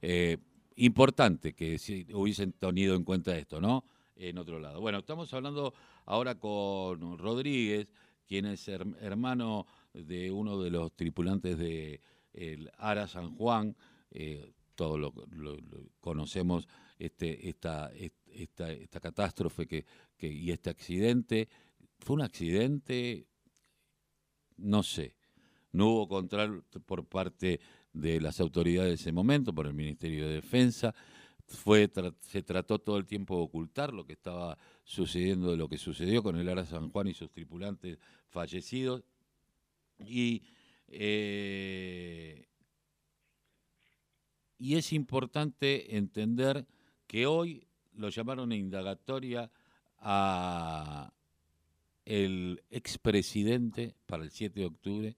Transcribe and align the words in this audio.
eh, 0.00 0.38
importante 0.76 1.54
que 1.54 1.76
hubiesen 2.12 2.52
tenido 2.52 2.94
en 2.94 3.04
cuenta 3.04 3.36
esto, 3.36 3.60
¿no? 3.60 3.84
En 4.16 4.38
otro 4.38 4.58
lado. 4.58 4.80
Bueno, 4.80 4.98
estamos 4.98 5.32
hablando 5.34 5.74
ahora 6.06 6.36
con 6.36 7.18
Rodríguez, 7.18 7.88
quien 8.26 8.46
es 8.46 8.68
hermano 8.68 9.66
de 9.92 10.30
uno 10.30 10.60
de 10.60 10.70
los 10.70 10.92
tripulantes 10.92 11.58
de 11.58 12.00
el 12.32 12.70
Ara 12.78 13.08
San 13.08 13.34
Juan, 13.36 13.76
eh, 14.10 14.52
todos 14.74 15.12
conocemos 16.00 16.68
este, 16.98 17.48
esta, 17.48 17.90
esta, 17.92 18.70
esta 18.70 19.00
catástrofe 19.00 19.66
que, 19.66 19.84
y 20.20 20.50
este 20.52 20.70
accidente. 20.70 21.48
¿Fue 21.98 22.14
un 22.14 22.22
accidente? 22.22 23.26
No 24.56 24.82
sé. 24.84 25.16
No 25.72 25.88
hubo 25.88 26.08
control 26.08 26.64
por 26.86 27.06
parte 27.06 27.60
de 28.00 28.20
las 28.20 28.40
autoridades 28.40 28.90
de 28.90 28.94
ese 28.94 29.12
momento, 29.12 29.54
por 29.54 29.66
el 29.66 29.74
Ministerio 29.74 30.28
de 30.28 30.34
Defensa. 30.34 30.94
Fue, 31.46 31.90
se 32.20 32.42
trató 32.42 32.78
todo 32.78 32.98
el 32.98 33.06
tiempo 33.06 33.36
de 33.36 33.42
ocultar 33.42 33.92
lo 33.92 34.04
que 34.04 34.12
estaba 34.12 34.58
sucediendo, 34.84 35.50
de 35.50 35.56
lo 35.56 35.68
que 35.68 35.78
sucedió 35.78 36.22
con 36.22 36.36
el 36.36 36.48
Ara 36.48 36.66
San 36.66 36.90
Juan 36.90 37.08
y 37.08 37.14
sus 37.14 37.30
tripulantes 37.30 37.98
fallecidos. 38.28 39.02
Y 39.98 40.42
eh, 40.88 42.48
y 44.58 44.74
es 44.74 44.92
importante 44.92 45.96
entender 45.96 46.66
que 47.06 47.26
hoy 47.26 47.66
lo 47.94 48.08
llamaron 48.08 48.50
a 48.50 48.56
indagatoria 48.56 49.50
a 49.98 51.12
el 52.04 52.62
expresidente 52.70 53.94
para 54.06 54.24
el 54.24 54.30
7 54.30 54.60
de 54.60 54.66
octubre, 54.66 55.16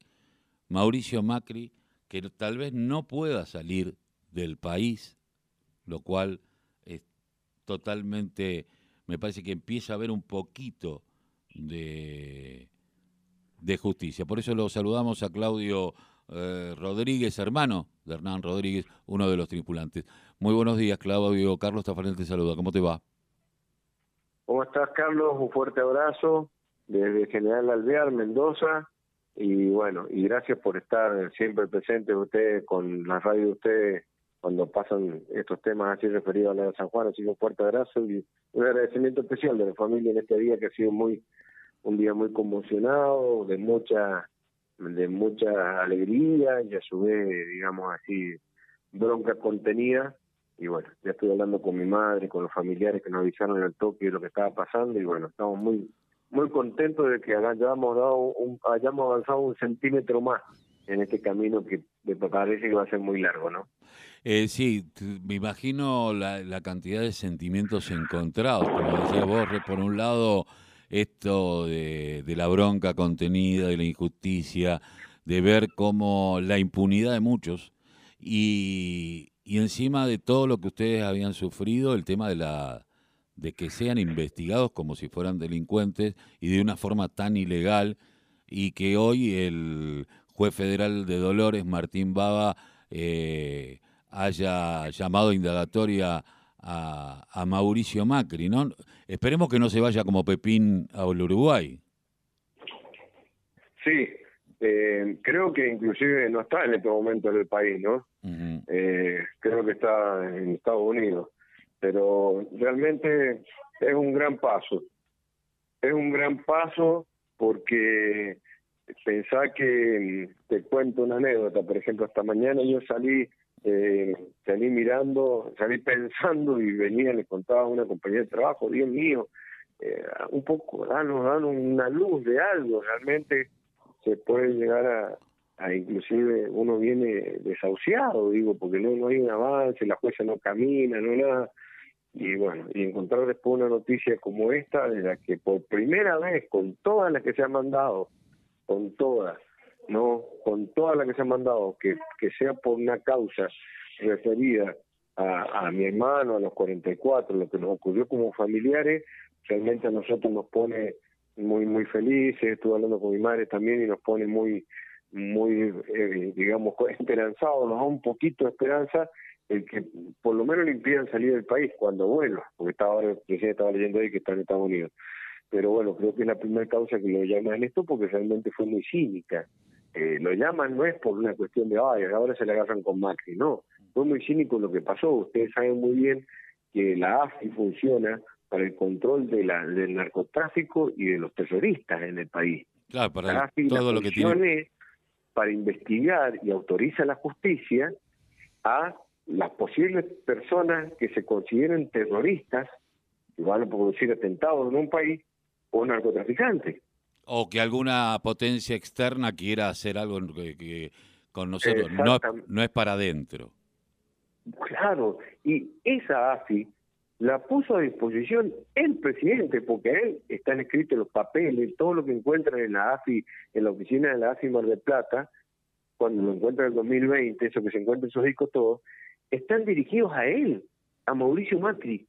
Mauricio 0.69 1.23
Macri, 1.23 1.73
que 2.11 2.21
tal 2.29 2.59
vez 2.59 2.73
no 2.73 3.05
pueda 3.05 3.47
salir 3.47 3.97
del 4.33 4.59
país, 4.59 5.17
lo 5.87 6.01
cual 6.01 6.41
es 6.85 7.03
totalmente, 7.65 8.67
me 9.07 9.17
parece 9.17 9.45
que 9.45 9.53
empieza 9.53 9.93
a 9.93 9.97
haber 9.97 10.11
un 10.11 10.21
poquito 10.21 11.05
de, 11.55 12.69
de 13.61 13.77
justicia. 13.77 14.25
Por 14.27 14.41
eso 14.41 14.57
lo 14.57 14.69
saludamos 14.69 15.23
a 15.23 15.31
Claudio 15.31 15.95
eh, 16.29 16.75
Rodríguez, 16.77 17.39
hermano 17.39 17.87
de 18.05 18.15
Hernán 18.15 18.43
Rodríguez, 18.43 18.87
uno 19.07 19.31
de 19.31 19.37
los 19.37 19.47
tripulantes. 19.47 20.05
Muy 20.41 20.53
buenos 20.53 20.79
días, 20.79 20.99
Claudio. 20.99 21.57
Carlos 21.59 21.85
Tafarel 21.85 22.17
te 22.17 22.25
saluda. 22.25 22.57
¿Cómo 22.57 22.73
te 22.73 22.81
va? 22.81 23.01
¿Cómo 24.47 24.65
estás, 24.65 24.91
Carlos? 24.97 25.37
Un 25.39 25.51
fuerte 25.51 25.81
abrazo 25.81 26.51
desde 26.89 27.29
General 27.29 27.71
Alvear, 27.71 28.11
Mendoza. 28.11 28.91
Y 29.43 29.71
bueno, 29.71 30.07
y 30.11 30.25
gracias 30.25 30.59
por 30.59 30.77
estar 30.77 31.33
siempre 31.33 31.67
presente 31.67 32.15
usted 32.15 32.63
con 32.67 33.09
la 33.09 33.21
radio 33.21 33.47
de 33.47 33.53
ustedes 33.53 34.05
cuando 34.39 34.67
pasan 34.67 35.23
estos 35.31 35.63
temas 35.63 35.97
así 35.97 36.09
referidos 36.09 36.51
a 36.51 36.55
la 36.61 36.67
de 36.67 36.73
San 36.75 36.89
Juan. 36.89 37.09
Así 37.09 37.23
que 37.23 37.29
un 37.31 37.37
fuerte 37.37 37.63
abrazo 37.63 38.05
y 38.05 38.23
un 38.53 38.67
agradecimiento 38.67 39.23
especial 39.23 39.57
de 39.57 39.65
la 39.65 39.75
familia 39.75 40.13
en 40.13 40.19
este 40.19 40.37
día 40.37 40.59
que 40.59 40.67
ha 40.67 40.71
sido 40.73 40.93
muy 40.93 41.25
un 41.85 41.97
día 41.97 42.13
muy 42.13 42.31
conmocionado, 42.35 43.47
de 43.47 43.57
mucha 43.57 44.29
de 44.77 45.09
mucha 45.09 45.81
alegría 45.81 46.61
y 46.61 46.75
a 46.75 46.81
su 46.83 47.05
vez, 47.05 47.27
digamos 47.49 47.95
así, 47.95 48.35
bronca 48.93 49.37
contenida. 49.37 50.15
Y 50.59 50.67
bueno, 50.67 50.91
ya 51.03 51.13
estoy 51.13 51.31
hablando 51.31 51.63
con 51.63 51.79
mi 51.79 51.87
madre, 51.87 52.29
con 52.29 52.43
los 52.43 52.53
familiares 52.53 53.03
que 53.03 53.09
nos 53.09 53.23
avisaron 53.23 53.63
el 53.63 53.75
toque 53.75 54.05
de 54.05 54.11
lo 54.11 54.21
que 54.21 54.27
estaba 54.27 54.53
pasando 54.53 55.01
y 55.01 55.05
bueno, 55.07 55.29
estamos 55.29 55.59
muy 55.59 55.91
muy 56.31 56.49
contentos 56.51 57.11
de 57.11 57.21
que 57.21 57.35
hayamos, 57.35 57.97
dado 57.97 58.17
un, 58.17 58.59
hayamos 58.73 59.07
avanzado 59.07 59.41
un 59.41 59.57
centímetro 59.57 60.21
más 60.21 60.41
en 60.87 61.03
este 61.03 61.21
camino 61.21 61.65
que 61.65 61.83
me 62.05 62.17
parece 62.17 62.69
que 62.69 62.75
va 62.75 62.83
a 62.83 62.91
ser 62.91 62.99
muy 62.99 63.21
largo, 63.21 63.51
¿no? 63.51 63.69
Eh, 64.23 64.49
sí, 64.49 64.85
me 65.25 65.35
imagino 65.35 66.13
la, 66.13 66.41
la 66.41 66.61
cantidad 66.61 67.01
de 67.01 67.13
sentimientos 67.13 67.91
encontrados, 67.91 68.69
como 68.69 68.99
decía 68.99 69.25
vos, 69.25 69.49
por 69.67 69.81
un 69.81 69.97
lado 69.97 70.47
esto 70.91 71.67
de, 71.67 72.23
la 72.27 72.49
bronca 72.49 72.95
contenida, 72.95 73.69
de 73.69 73.77
la 73.77 73.85
injusticia, 73.85 74.83
de 75.25 75.41
ver 75.41 75.69
cómo 75.75 76.41
la 76.43 76.59
impunidad 76.59 77.13
de 77.13 77.21
muchos 77.21 77.73
y, 78.19 79.33
y 79.45 79.59
encima 79.59 80.07
de 80.07 80.19
todo 80.19 80.47
lo 80.47 80.59
que 80.59 80.69
ustedes 80.69 81.03
habían 81.03 81.33
sufrido, 81.33 81.95
el 81.95 82.05
tema 82.05 82.29
de 82.29 82.37
la 82.37 82.87
de 83.41 83.53
que 83.53 83.71
sean 83.71 83.99
investigados 83.99 84.71
como 84.73 84.95
si 84.95 85.09
fueran 85.09 85.39
delincuentes 85.39 86.15
y 86.41 86.49
de 86.49 86.61
una 86.61 86.77
forma 86.77 87.09
tan 87.09 87.37
ilegal 87.37 87.97
y 88.47 88.73
que 88.73 88.97
hoy 88.97 89.35
el 89.35 90.07
juez 90.35 90.55
federal 90.55 91.07
de 91.07 91.17
Dolores, 91.17 91.65
Martín 91.65 92.13
Baba, 92.13 92.57
eh, 92.91 93.81
haya 94.11 94.89
llamado 94.91 95.33
indagatoria 95.33 96.23
a, 96.63 97.45
Mauricio 97.47 98.05
Macri, 98.05 98.49
¿no? 98.51 98.69
Esperemos 99.09 99.49
que 99.49 99.59
no 99.59 99.71
se 99.71 99.81
vaya 99.81 100.05
como 100.05 100.25
Pepín 100.25 100.89
al 100.93 101.23
Uruguay. 101.23 101.81
Sí, 103.83 104.09
eh, 104.61 105.17
creo 105.23 105.53
que 105.55 105.69
inclusive 105.69 106.29
no 106.29 106.43
está 106.43 106.65
en 106.65 106.75
este 106.75 106.89
momento 106.89 107.31
en 107.31 107.37
el 107.39 107.47
país, 107.47 107.81
¿no? 107.81 108.07
Eh, 108.23 109.21
creo 109.39 109.65
que 109.65 109.73
está 109.73 110.27
en 110.37 110.57
Estados 110.57 110.83
Unidos, 110.83 111.29
pero 111.81 112.47
realmente 112.53 113.43
es 113.81 113.95
un 113.95 114.13
gran 114.13 114.39
paso. 114.39 114.83
Es 115.83 115.93
un 115.93 116.11
gran 116.11 116.45
paso 116.45 117.07
porque 117.37 118.37
pensá 119.05 119.53
que, 119.55 120.29
te 120.49 120.63
cuento 120.65 121.03
una 121.03 121.17
anécdota, 121.17 121.63
por 121.63 121.77
ejemplo, 121.77 122.07
esta 122.07 122.23
mañana 122.23 122.63
yo 122.63 122.81
salí 122.83 123.29
eh, 123.63 124.15
salí 124.47 124.71
mirando, 124.71 125.53
salí 125.59 125.79
pensando 125.79 126.61
y 126.61 126.73
venía, 126.73 127.13
le 127.13 127.27
contaba 127.27 127.63
a 127.63 127.67
una 127.67 127.85
compañía 127.85 128.21
de 128.21 128.27
trabajo, 128.27 128.71
Dios 128.71 128.89
mío, 128.89 129.29
eh, 129.81 130.03
un 130.31 130.43
poco, 130.45 130.87
danos, 130.87 131.25
danos 131.25 131.55
una 131.55 131.89
luz 131.91 132.25
de 132.25 132.41
algo, 132.41 132.81
realmente 132.81 133.49
se 134.03 134.17
puede 134.17 134.49
llegar 134.55 134.87
a, 134.87 135.19
a 135.59 135.75
inclusive 135.75 136.49
uno 136.49 136.79
viene 136.79 137.39
desahuciado, 137.41 138.31
digo, 138.31 138.57
porque 138.57 138.81
no, 138.81 138.91
no 138.97 139.09
hay 139.09 139.19
un 139.19 139.31
avance, 139.31 139.85
la 139.85 139.97
jueza 139.97 140.25
no 140.25 140.39
camina, 140.39 141.01
no 141.01 141.15
nada. 141.15 141.51
Y 142.13 142.35
bueno, 142.37 142.67
y 142.75 142.85
encontrar 142.85 143.27
después 143.27 143.61
una 143.61 143.69
noticia 143.69 144.17
como 144.17 144.53
esta, 144.53 144.89
de 144.89 145.03
la 145.03 145.17
que 145.17 145.39
por 145.39 145.63
primera 145.65 146.19
vez, 146.19 146.49
con 146.49 146.77
todas 146.83 147.13
las 147.13 147.23
que 147.23 147.33
se 147.33 147.43
han 147.43 147.53
mandado, 147.53 148.09
con 148.67 148.97
todas, 148.97 149.39
no 149.89 150.25
con 150.45 150.73
toda 150.73 150.97
la 150.97 151.07
que 151.07 151.15
se 151.15 151.23
ha 151.23 151.25
mandado, 151.25 151.77
que, 151.81 151.97
que 152.19 152.31
sea 152.33 152.55
por 152.55 152.75
una 152.75 152.99
causa 152.99 153.49
referida 154.01 154.75
a, 155.17 155.67
a 155.67 155.71
mi 155.71 155.85
hermano, 155.85 156.37
a 156.37 156.41
los 156.41 156.53
44, 156.53 157.37
lo 157.37 157.49
que 157.49 157.59
nos 157.59 157.71
ocurrió 157.71 158.09
como 158.09 158.33
familiares, 158.33 159.05
realmente 159.45 159.87
a 159.87 159.91
nosotros 159.91 160.33
nos 160.33 160.47
pone 160.47 160.95
muy 161.37 161.67
muy 161.67 161.85
felices, 161.87 162.43
estuve 162.43 162.75
hablando 162.75 163.01
con 163.01 163.13
mi 163.13 163.19
madre 163.19 163.47
también 163.47 163.83
y 163.83 163.87
nos 163.87 164.01
pone 164.01 164.27
muy 164.27 164.67
muy 165.13 165.75
eh, 165.95 166.33
digamos 166.37 166.75
esperanzados, 166.89 167.69
nos 167.69 167.79
da 167.79 167.85
un 167.85 168.01
poquito 168.01 168.45
de 168.45 168.51
esperanza 168.51 169.11
el 169.51 169.67
que 169.67 169.85
por 170.23 170.35
lo 170.35 170.47
menos 170.47 170.65
le 170.65 170.73
impidan 170.73 171.11
salir 171.11 171.35
del 171.35 171.45
país 171.45 171.71
cuando 171.79 172.07
vuelva, 172.07 172.51
porque 172.57 172.71
estaba 172.71 173.03
recién 173.03 173.51
estaba 173.51 173.73
leyendo 173.73 173.99
ahí 173.99 174.11
que 174.11 174.19
está 174.19 174.33
en 174.33 174.41
Estados 174.41 174.65
Unidos. 174.65 174.91
Pero 175.51 175.71
bueno, 175.71 175.95
creo 175.97 176.15
que 176.15 176.23
es 176.23 176.27
la 176.27 176.39
primera 176.39 176.67
causa 176.67 176.99
que 176.99 177.09
lo 177.09 177.25
llaman 177.25 177.63
esto 177.63 177.85
porque 177.85 178.07
realmente 178.07 178.51
fue 178.53 178.65
muy 178.65 178.83
cínica 178.85 179.47
eh, 179.93 180.19
lo 180.21 180.33
llaman 180.33 180.77
no 180.77 180.85
es 180.85 180.95
por 181.01 181.19
una 181.19 181.35
cuestión 181.35 181.69
de, 181.69 181.77
ay, 181.77 182.05
ahora 182.05 182.35
se 182.37 182.47
le 182.47 182.53
agarran 182.53 182.83
con 182.83 183.01
Macri, 183.01 183.37
no. 183.37 183.65
Fue 183.93 184.05
muy 184.05 184.25
cínico 184.25 184.59
lo 184.59 184.71
que 184.71 184.81
pasó. 184.81 185.11
Ustedes 185.11 185.51
saben 185.53 185.81
muy 185.81 185.97
bien 185.97 186.27
que 186.73 186.97
la 186.97 187.25
AFI 187.25 187.49
funciona 187.51 188.21
para 188.49 188.65
el 188.65 188.77
control 188.77 189.29
de 189.29 189.45
la, 189.45 189.67
del 189.67 189.95
narcotráfico 189.95 190.93
y 190.97 191.07
de 191.07 191.19
los 191.19 191.35
terroristas 191.35 192.03
en 192.03 192.19
el 192.19 192.29
país. 192.29 192.67
Claro, 192.89 193.13
para 193.13 193.33
la 193.33 193.45
AFI 193.45 193.69
todo 193.69 193.93
lo 193.93 194.01
que 194.01 194.11
tiene. 194.11 194.71
para 195.33 195.51
investigar 195.51 196.35
y 196.43 196.51
autoriza 196.51 197.03
a 197.03 197.07
la 197.07 197.15
justicia 197.17 197.93
a 198.63 198.95
las 199.27 199.51
posibles 199.51 200.05
personas 200.25 200.93
que 200.99 201.09
se 201.11 201.25
consideren 201.25 201.89
terroristas, 201.91 202.69
que 203.37 203.43
van 203.43 203.63
a 203.63 203.67
producir 203.67 204.11
atentados 204.13 204.69
en 204.69 204.77
un 204.77 204.91
país, 204.91 205.23
o 205.71 205.87
narcotraficantes 205.87 206.83
o 207.33 207.49
que 207.49 207.61
alguna 207.61 208.19
potencia 208.25 208.75
externa 208.75 209.31
quiera 209.31 209.69
hacer 209.69 209.97
algo 209.99 210.19
que, 210.35 210.91
con 211.31 211.49
nosotros. 211.49 211.89
No, 211.93 212.19
no 212.49 212.63
es 212.63 212.71
para 212.71 212.95
adentro. 212.95 213.53
Claro, 214.67 215.19
y 215.45 215.71
esa 215.85 216.33
AFI 216.33 216.67
la 217.21 217.39
puso 217.39 217.77
a 217.77 217.83
disposición 217.83 218.53
el 218.75 218.97
presidente, 218.97 219.61
porque 219.61 219.91
él 219.91 220.19
está 220.29 220.55
escrito 220.55 220.97
en 220.97 221.01
los 221.01 221.09
papeles, 221.09 221.77
todo 221.77 221.95
lo 221.95 222.05
que 222.05 222.13
encuentran 222.13 222.59
en 222.59 222.73
la 222.73 222.95
AFI, 222.95 223.25
en 223.55 223.65
la 223.65 223.71
oficina 223.71 224.11
de 224.11 224.19
la 224.19 224.33
AFI 224.33 224.49
Mar 224.49 224.67
del 224.67 224.81
Plata, 224.81 225.31
cuando 225.99 226.23
lo 226.23 226.33
encuentran 226.33 226.67
en 226.67 226.73
el 226.73 226.77
2020, 226.79 227.47
eso 227.47 227.63
que 227.63 227.71
se 227.71 227.79
encuentra 227.79 228.07
en 228.07 228.11
esos 228.11 228.25
discos 228.25 228.51
todos, 228.51 228.81
están 229.31 229.65
dirigidos 229.65 230.13
a 230.13 230.27
él, 230.27 230.65
a 231.07 231.15
Mauricio 231.15 231.59
Macri. 231.59 232.07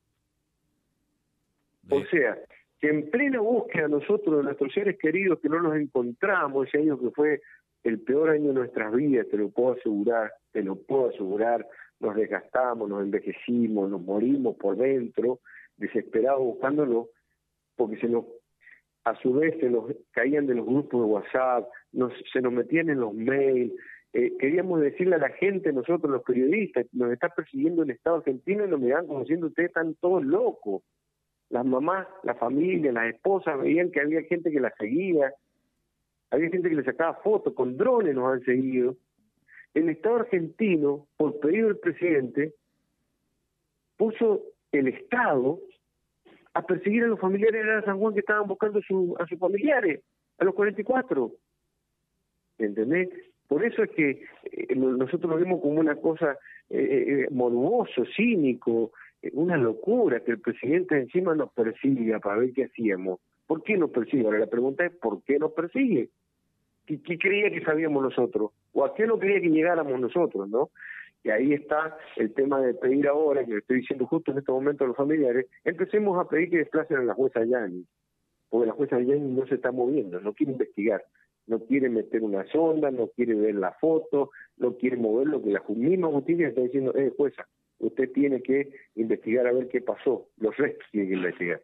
O 1.90 2.04
sea, 2.06 2.38
que 2.80 2.90
en 2.90 3.10
plena 3.10 3.40
búsqueda 3.40 3.88
nosotros 3.88 4.38
de 4.38 4.44
nuestros 4.44 4.74
seres 4.74 4.98
queridos 4.98 5.40
que 5.40 5.50
no 5.50 5.62
nos 5.62 5.76
encontramos, 5.76 6.68
ese 6.68 6.80
año 6.80 7.00
que 7.00 7.12
fue 7.12 7.42
el 7.84 8.00
peor 8.02 8.30
año 8.30 8.50
de 8.50 8.54
nuestras 8.54 8.94
vidas, 8.94 9.28
te 9.30 9.38
lo 9.38 9.50
puedo 9.50 9.74
asegurar, 9.74 10.32
te 10.52 10.64
lo 10.64 10.76
puedo 10.76 11.10
asegurar, 11.10 11.66
nos 12.00 12.16
desgastamos, 12.16 12.90
nos 12.90 13.04
envejecimos, 13.04 13.90
nos 13.90 14.02
morimos 14.02 14.56
por 14.56 14.78
dentro, 14.78 15.40
desesperados 15.78 16.42
buscándolo, 16.42 17.10
porque 17.76 17.98
se 17.98 18.08
nos, 18.08 18.26
a 19.04 19.16
su 19.22 19.34
vez 19.34 19.60
se 19.60 19.70
nos 19.70 19.92
caían 20.12 20.48
de 20.48 20.56
los 20.56 20.66
grupos 20.66 21.02
de 21.02 21.08
WhatsApp, 21.08 21.70
nos, 21.92 22.14
se 22.32 22.42
nos 22.42 22.54
metían 22.54 22.90
en 22.90 23.00
los 23.00 23.14
mails, 23.14 23.74
eh, 24.14 24.36
queríamos 24.40 24.82
decirle 24.82 25.16
a 25.16 25.20
la 25.20 25.30
gente, 25.30 25.72
nosotros 25.72 26.12
los 26.12 26.24
periodistas, 26.24 26.86
nos 26.92 27.12
está 27.12 27.30
persiguiendo 27.30 27.84
el 27.84 27.92
Estado 27.92 28.18
argentino 28.18 28.66
y 28.66 28.70
nos 28.70 28.80
miran 28.80 29.08
como 29.08 29.22
diciendo 29.22 29.48
ustedes 29.48 29.70
están 29.70 29.96
todos 29.96 30.24
locos. 30.24 30.84
Las 31.50 31.66
mamás, 31.66 32.08
la 32.24 32.36
familia, 32.36 32.92
las 32.92 33.14
esposas 33.14 33.60
veían 33.60 33.92
que 33.92 34.02
había 34.02 34.22
gente 34.24 34.52
que 34.52 34.60
la 34.60 34.74
seguía, 34.78 35.34
había 36.30 36.50
gente 36.50 36.70
que 36.70 36.76
le 36.76 36.84
sacaba 36.84 37.22
fotos, 37.22 37.54
con 37.54 37.78
drones 37.78 38.16
nos 38.16 38.34
han 38.34 38.44
seguido. 38.44 38.98
El 39.74 39.90
Estado 39.90 40.18
argentino, 40.18 41.08
por 41.16 41.40
pedido 41.40 41.68
del 41.68 41.80
presidente, 41.80 42.54
puso 43.96 44.42
el 44.74 44.90
Estado 44.90 45.60
a 46.54 46.66
perseguir 46.66 47.04
a 47.04 47.08
los 47.08 47.20
familiares 47.20 47.66
de 47.66 47.82
San 47.84 47.98
Juan 47.98 48.14
que 48.14 48.20
estaban 48.20 48.48
buscando 48.48 48.80
a 48.80 49.28
sus 49.28 49.40
familiares, 49.40 50.02
a 50.38 50.44
los 50.44 50.54
44. 50.54 51.32
¿Entendés? 52.58 53.10
Por 53.52 53.66
eso 53.66 53.84
es 53.84 53.92
que 53.92 54.24
eh, 54.44 54.76
nosotros 54.78 55.30
lo 55.30 55.36
vemos 55.36 55.60
como 55.60 55.82
una 55.82 55.98
cosa 55.98 56.38
eh, 56.70 57.26
eh 57.26 57.28
morboso, 57.32 58.06
cínico, 58.16 58.94
una 59.34 59.58
locura 59.58 60.22
que 60.22 60.32
el 60.32 60.40
presidente 60.40 60.98
encima 60.98 61.36
nos 61.36 61.52
persiga 61.52 62.22
para 62.22 62.38
ver 62.38 62.54
qué 62.54 62.64
hacíamos. 62.64 63.20
¿Por 63.48 63.62
qué 63.64 63.78
nos 63.78 63.90
persigue? 63.90 64.24
Ahora 64.24 64.40
la 64.40 64.48
pregunta 64.48 64.86
es 64.86 64.94
¿por 64.94 65.22
qué 65.24 65.38
nos 65.38 65.52
persigue? 65.52 66.08
¿Qué, 66.86 67.18
creía 67.20 67.52
que 67.52 67.62
sabíamos 67.66 68.02
nosotros? 68.02 68.52
¿O 68.72 68.86
a 68.86 68.96
qué 68.96 69.06
no 69.06 69.20
quería 69.20 69.42
que 69.42 69.50
llegáramos 69.50 70.00
nosotros? 70.00 70.48
no 70.50 70.70
Y 71.26 71.30
ahí 71.30 71.52
está 71.52 71.98
el 72.16 72.34
tema 72.34 72.62
de 72.62 72.74
pedir 72.74 73.06
ahora, 73.10 73.44
que 73.44 73.52
le 73.52 73.58
estoy 73.58 73.80
diciendo 73.82 74.06
justo 74.06 74.32
en 74.32 74.38
este 74.38 74.52
momento 74.54 74.86
a 74.86 74.88
los 74.88 74.96
familiares, 74.96 75.48
empecemos 75.66 76.18
a 76.18 76.30
pedir 76.30 76.52
que 76.52 76.60
desplacen 76.60 77.00
a 77.00 77.04
la 77.04 77.16
jueza 77.16 77.44
Yani, 77.44 77.86
porque 78.50 78.68
la 78.68 78.74
jueza 78.74 78.98
Yani 78.98 79.36
no 79.36 79.46
se 79.46 79.56
está 79.56 79.74
moviendo, 79.74 80.22
no 80.22 80.32
quiere 80.32 80.54
investigar 80.54 81.04
no 81.52 81.60
quiere 81.60 81.90
meter 81.90 82.24
una 82.24 82.46
sonda, 82.48 82.90
no 82.92 83.08
quiere 83.10 83.36
ver 83.36 83.56
la 83.56 83.74
foto, 83.74 84.32
no 84.56 84.78
quiere 84.78 84.96
mover 84.96 85.28
lo 85.28 85.44
que 85.44 85.50
la 85.50 85.62
misma 85.68 86.08
justicia 86.08 86.48
está 86.48 86.62
diciendo, 86.62 86.96
eh, 86.96 87.12
jueza, 87.18 87.46
usted 87.80 88.10
tiene 88.14 88.42
que 88.42 88.74
investigar 88.96 89.48
a 89.48 89.52
ver 89.52 89.68
qué 89.68 89.82
pasó, 89.82 90.30
los 90.38 90.56
restos 90.56 90.88
tiene 90.92 91.10
que 91.10 91.16
investigar. 91.16 91.62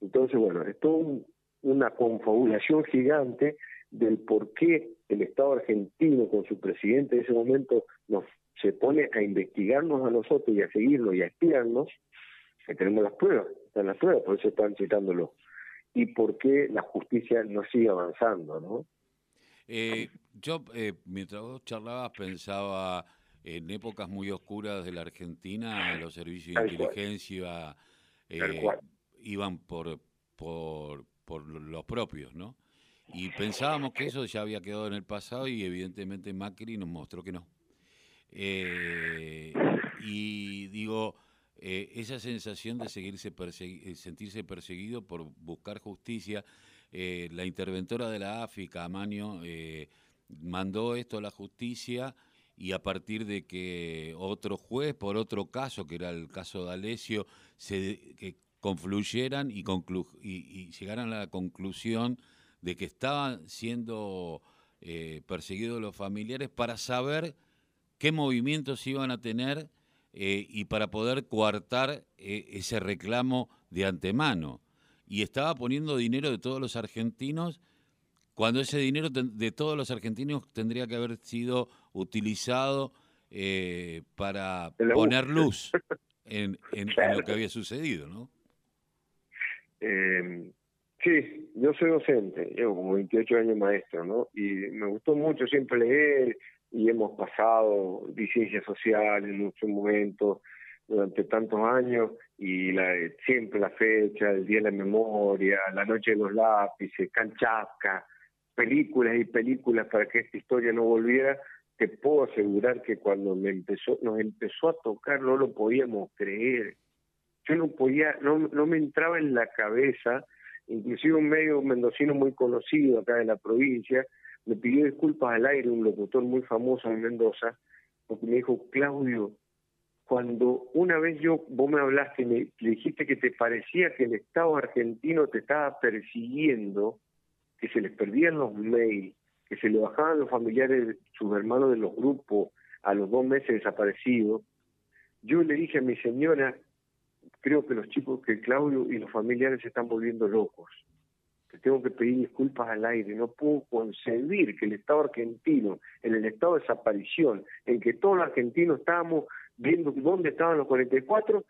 Entonces, 0.00 0.40
bueno, 0.40 0.62
es 0.62 0.76
toda 0.80 1.20
una 1.62 1.90
confabulación 1.90 2.82
gigante 2.82 3.56
del 3.92 4.18
por 4.18 4.52
qué 4.54 4.90
el 5.08 5.22
Estado 5.22 5.52
argentino 5.52 6.28
con 6.28 6.44
su 6.46 6.58
presidente 6.58 7.14
en 7.14 7.22
ese 7.22 7.32
momento 7.32 7.84
nos 8.08 8.24
se 8.60 8.72
pone 8.72 9.08
a 9.12 9.22
investigarnos 9.22 10.04
a 10.04 10.10
nosotros 10.10 10.48
y 10.48 10.62
a 10.62 10.70
seguirnos 10.72 11.14
y 11.14 11.22
a 11.22 11.26
espiarnos, 11.26 11.88
que 12.66 12.74
tenemos 12.74 13.04
las 13.04 13.12
pruebas, 13.12 13.46
están 13.66 13.86
las 13.86 13.96
pruebas, 13.98 14.24
por 14.24 14.36
eso 14.36 14.48
están 14.48 14.74
citándolo, 14.74 15.34
y 15.94 16.06
por 16.06 16.38
qué 16.38 16.66
la 16.68 16.82
justicia 16.82 17.44
no 17.44 17.62
sigue 17.70 17.88
avanzando, 17.88 18.58
¿no? 18.60 18.84
Eh, 19.68 20.08
yo, 20.32 20.64
eh, 20.74 20.94
mientras 21.04 21.42
vos 21.42 21.62
charlabas, 21.64 22.10
pensaba 22.16 23.04
en 23.44 23.70
épocas 23.70 24.08
muy 24.08 24.30
oscuras 24.30 24.84
de 24.84 24.92
la 24.92 25.02
Argentina, 25.02 25.94
los 25.96 26.14
servicios 26.14 26.62
de 26.62 26.72
inteligencia 26.72 27.76
eh, 28.28 28.62
iban 29.20 29.58
por, 29.58 30.00
por, 30.36 31.06
por 31.24 31.46
los 31.46 31.84
propios, 31.84 32.34
¿no? 32.34 32.56
Y 33.14 33.30
pensábamos 33.30 33.92
que 33.92 34.06
eso 34.06 34.24
ya 34.26 34.42
había 34.42 34.60
quedado 34.60 34.86
en 34.86 34.92
el 34.92 35.04
pasado 35.04 35.48
y 35.48 35.62
evidentemente 35.62 36.32
Macri 36.32 36.76
nos 36.76 36.88
mostró 36.88 37.22
que 37.22 37.32
no. 37.32 37.46
Eh, 38.30 39.54
y 40.00 40.66
digo, 40.66 41.16
eh, 41.56 41.90
esa 41.94 42.20
sensación 42.20 42.78
de 42.78 42.88
seguirse 42.88 43.32
sentirse 43.94 44.44
perseguido 44.44 45.02
por 45.06 45.24
buscar 45.24 45.80
justicia 45.80 46.44
eh, 46.90 47.28
la 47.32 47.44
interventora 47.44 48.08
de 48.08 48.18
la 48.18 48.42
AFI, 48.42 48.70
Amaño, 48.74 49.40
eh, 49.44 49.88
mandó 50.28 50.96
esto 50.96 51.18
a 51.18 51.20
la 51.20 51.30
justicia 51.30 52.14
y 52.56 52.72
a 52.72 52.82
partir 52.82 53.26
de 53.26 53.46
que 53.46 54.14
otro 54.18 54.56
juez, 54.56 54.94
por 54.94 55.16
otro 55.16 55.50
caso, 55.50 55.86
que 55.86 55.96
era 55.96 56.10
el 56.10 56.28
caso 56.28 56.64
de 56.64 56.72
Alesio, 56.72 57.26
se 57.56 58.36
confluyeran 58.60 59.50
y, 59.50 59.64
y, 60.22 60.70
llegaran 60.70 61.12
a 61.12 61.20
la 61.20 61.26
conclusión 61.28 62.18
de 62.62 62.76
que 62.76 62.86
estaban 62.86 63.48
siendo 63.48 64.42
eh, 64.80 65.22
perseguidos 65.26 65.80
los 65.80 65.94
familiares 65.94 66.48
para 66.48 66.76
saber 66.76 67.36
qué 67.98 68.12
movimientos 68.12 68.86
iban 68.86 69.10
a 69.10 69.20
tener 69.20 69.70
y 70.10 70.64
para 70.64 70.90
poder 70.90 71.28
coartar 71.28 72.04
ese 72.16 72.80
reclamo 72.80 73.50
de 73.70 73.84
antemano 73.84 74.60
y 75.08 75.22
estaba 75.22 75.54
poniendo 75.54 75.96
dinero 75.96 76.30
de 76.30 76.38
todos 76.38 76.60
los 76.60 76.76
argentinos 76.76 77.60
cuando 78.34 78.60
ese 78.60 78.78
dinero 78.78 79.08
de 79.10 79.50
todos 79.50 79.76
los 79.76 79.90
argentinos 79.90 80.48
tendría 80.52 80.86
que 80.86 80.94
haber 80.94 81.16
sido 81.16 81.68
utilizado 81.92 82.92
eh, 83.32 84.02
para 84.14 84.70
poner 84.94 85.26
luz 85.26 85.72
en, 86.24 86.56
lo 87.16 87.22
que 87.24 87.32
había 87.32 87.48
sucedido, 87.48 88.06
¿no? 88.06 88.30
Eh, 89.80 90.52
sí, 91.02 91.50
yo 91.56 91.72
soy 91.74 91.90
docente, 91.90 92.44
llevo 92.56 92.76
como 92.76 92.94
28 92.94 93.38
años 93.38 93.56
maestro, 93.56 94.04
¿no? 94.04 94.28
Y 94.34 94.52
me 94.70 94.86
gustó 94.86 95.16
mucho 95.16 95.46
siempre 95.46 95.78
leer 95.80 96.38
y 96.70 96.88
hemos 96.88 97.18
pasado 97.18 98.06
ciencias 98.32 98.64
sociales 98.64 99.30
en 99.30 99.46
muchos 99.46 99.68
momentos 99.68 100.38
durante 100.86 101.24
tantos 101.24 101.60
años 101.60 102.12
y 102.38 102.70
la, 102.70 102.94
siempre 103.26 103.58
la 103.58 103.70
fecha, 103.70 104.30
el 104.30 104.46
Día 104.46 104.58
de 104.58 104.70
la 104.70 104.70
Memoria, 104.70 105.58
la 105.74 105.84
Noche 105.84 106.12
de 106.12 106.18
los 106.18 106.32
Lápices, 106.32 107.10
Canchasca, 107.10 108.06
películas 108.54 109.16
y 109.16 109.24
películas 109.24 109.88
para 109.88 110.06
que 110.06 110.20
esta 110.20 110.36
historia 110.36 110.72
no 110.72 110.84
volviera, 110.84 111.36
te 111.76 111.88
puedo 111.88 112.24
asegurar 112.24 112.82
que 112.82 112.98
cuando 112.98 113.34
me 113.34 113.50
empezó, 113.50 113.98
nos 114.02 114.20
empezó 114.20 114.68
a 114.68 114.76
tocar 114.82 115.20
no 115.20 115.36
lo 115.36 115.52
podíamos 115.52 116.10
creer. 116.14 116.76
Yo 117.48 117.56
no 117.56 117.68
podía, 117.68 118.16
no, 118.20 118.38
no 118.38 118.66
me 118.66 118.76
entraba 118.76 119.18
en 119.18 119.34
la 119.34 119.48
cabeza, 119.48 120.24
inclusive 120.68 121.14
un 121.14 121.28
medio 121.28 121.60
mendocino 121.62 122.14
muy 122.14 122.34
conocido 122.34 123.00
acá 123.00 123.20
en 123.20 123.28
la 123.28 123.36
provincia, 123.36 124.06
me 124.44 124.56
pidió 124.56 124.84
disculpas 124.84 125.34
al 125.34 125.46
aire, 125.46 125.68
un 125.68 125.84
locutor 125.84 126.22
muy 126.22 126.42
famoso 126.42 126.88
en 126.90 127.02
Mendoza, 127.02 127.58
porque 128.06 128.26
me 128.26 128.36
dijo, 128.36 128.68
Claudio, 128.70 129.32
cuando 130.08 130.64
una 130.72 130.98
vez 130.98 131.20
yo, 131.20 131.44
vos 131.50 131.70
me 131.70 131.80
hablaste 131.80 132.22
y 132.22 132.24
me 132.24 132.48
dijiste 132.58 133.06
que 133.06 133.16
te 133.16 133.30
parecía 133.30 133.94
que 133.94 134.04
el 134.04 134.14
Estado 134.14 134.56
argentino 134.56 135.26
te 135.26 135.40
estaba 135.40 135.78
persiguiendo, 135.80 136.98
que 137.58 137.68
se 137.68 137.82
les 137.82 137.92
perdían 137.92 138.38
los 138.38 138.54
mails, 138.54 139.14
que 139.44 139.56
se 139.56 139.68
le 139.68 139.78
bajaban 139.78 140.20
los 140.20 140.30
familiares, 140.30 140.96
sus 141.12 141.36
hermanos 141.36 141.72
de 141.72 141.76
los 141.76 141.94
grupos 141.94 142.48
a 142.82 142.94
los 142.94 143.10
dos 143.10 143.26
meses 143.26 143.48
desaparecidos, 143.48 144.40
yo 145.20 145.42
le 145.42 145.54
dije 145.54 145.76
a 145.76 145.82
mi 145.82 145.94
señora, 145.96 146.56
creo 147.42 147.66
que 147.66 147.74
los 147.74 147.86
chicos, 147.90 148.22
que 148.24 148.40
Claudio 148.40 148.90
y 148.90 148.96
los 148.96 149.10
familiares 149.10 149.60
se 149.60 149.68
están 149.68 149.88
volviendo 149.88 150.26
locos. 150.26 150.70
Te 151.50 151.58
tengo 151.58 151.82
que 151.82 151.90
pedir 151.90 152.16
disculpas 152.20 152.70
al 152.70 152.86
aire. 152.86 153.14
No 153.14 153.28
puedo 153.28 153.64
concebir 153.68 154.58
que 154.58 154.64
el 154.64 154.72
Estado 154.72 155.00
argentino, 155.00 155.80
en 156.02 156.14
el 156.14 156.24
estado 156.24 156.54
de 156.54 156.60
desaparición, 156.60 157.44
en 157.66 157.80
que 157.80 157.92
todos 157.92 158.16
los 158.16 158.26
argentinos 158.26 158.80
estábamos 158.80 159.24
viendo 159.58 159.92
dónde 159.92 160.30
estaban 160.30 160.56
los 160.56 160.66
44, 160.66 161.44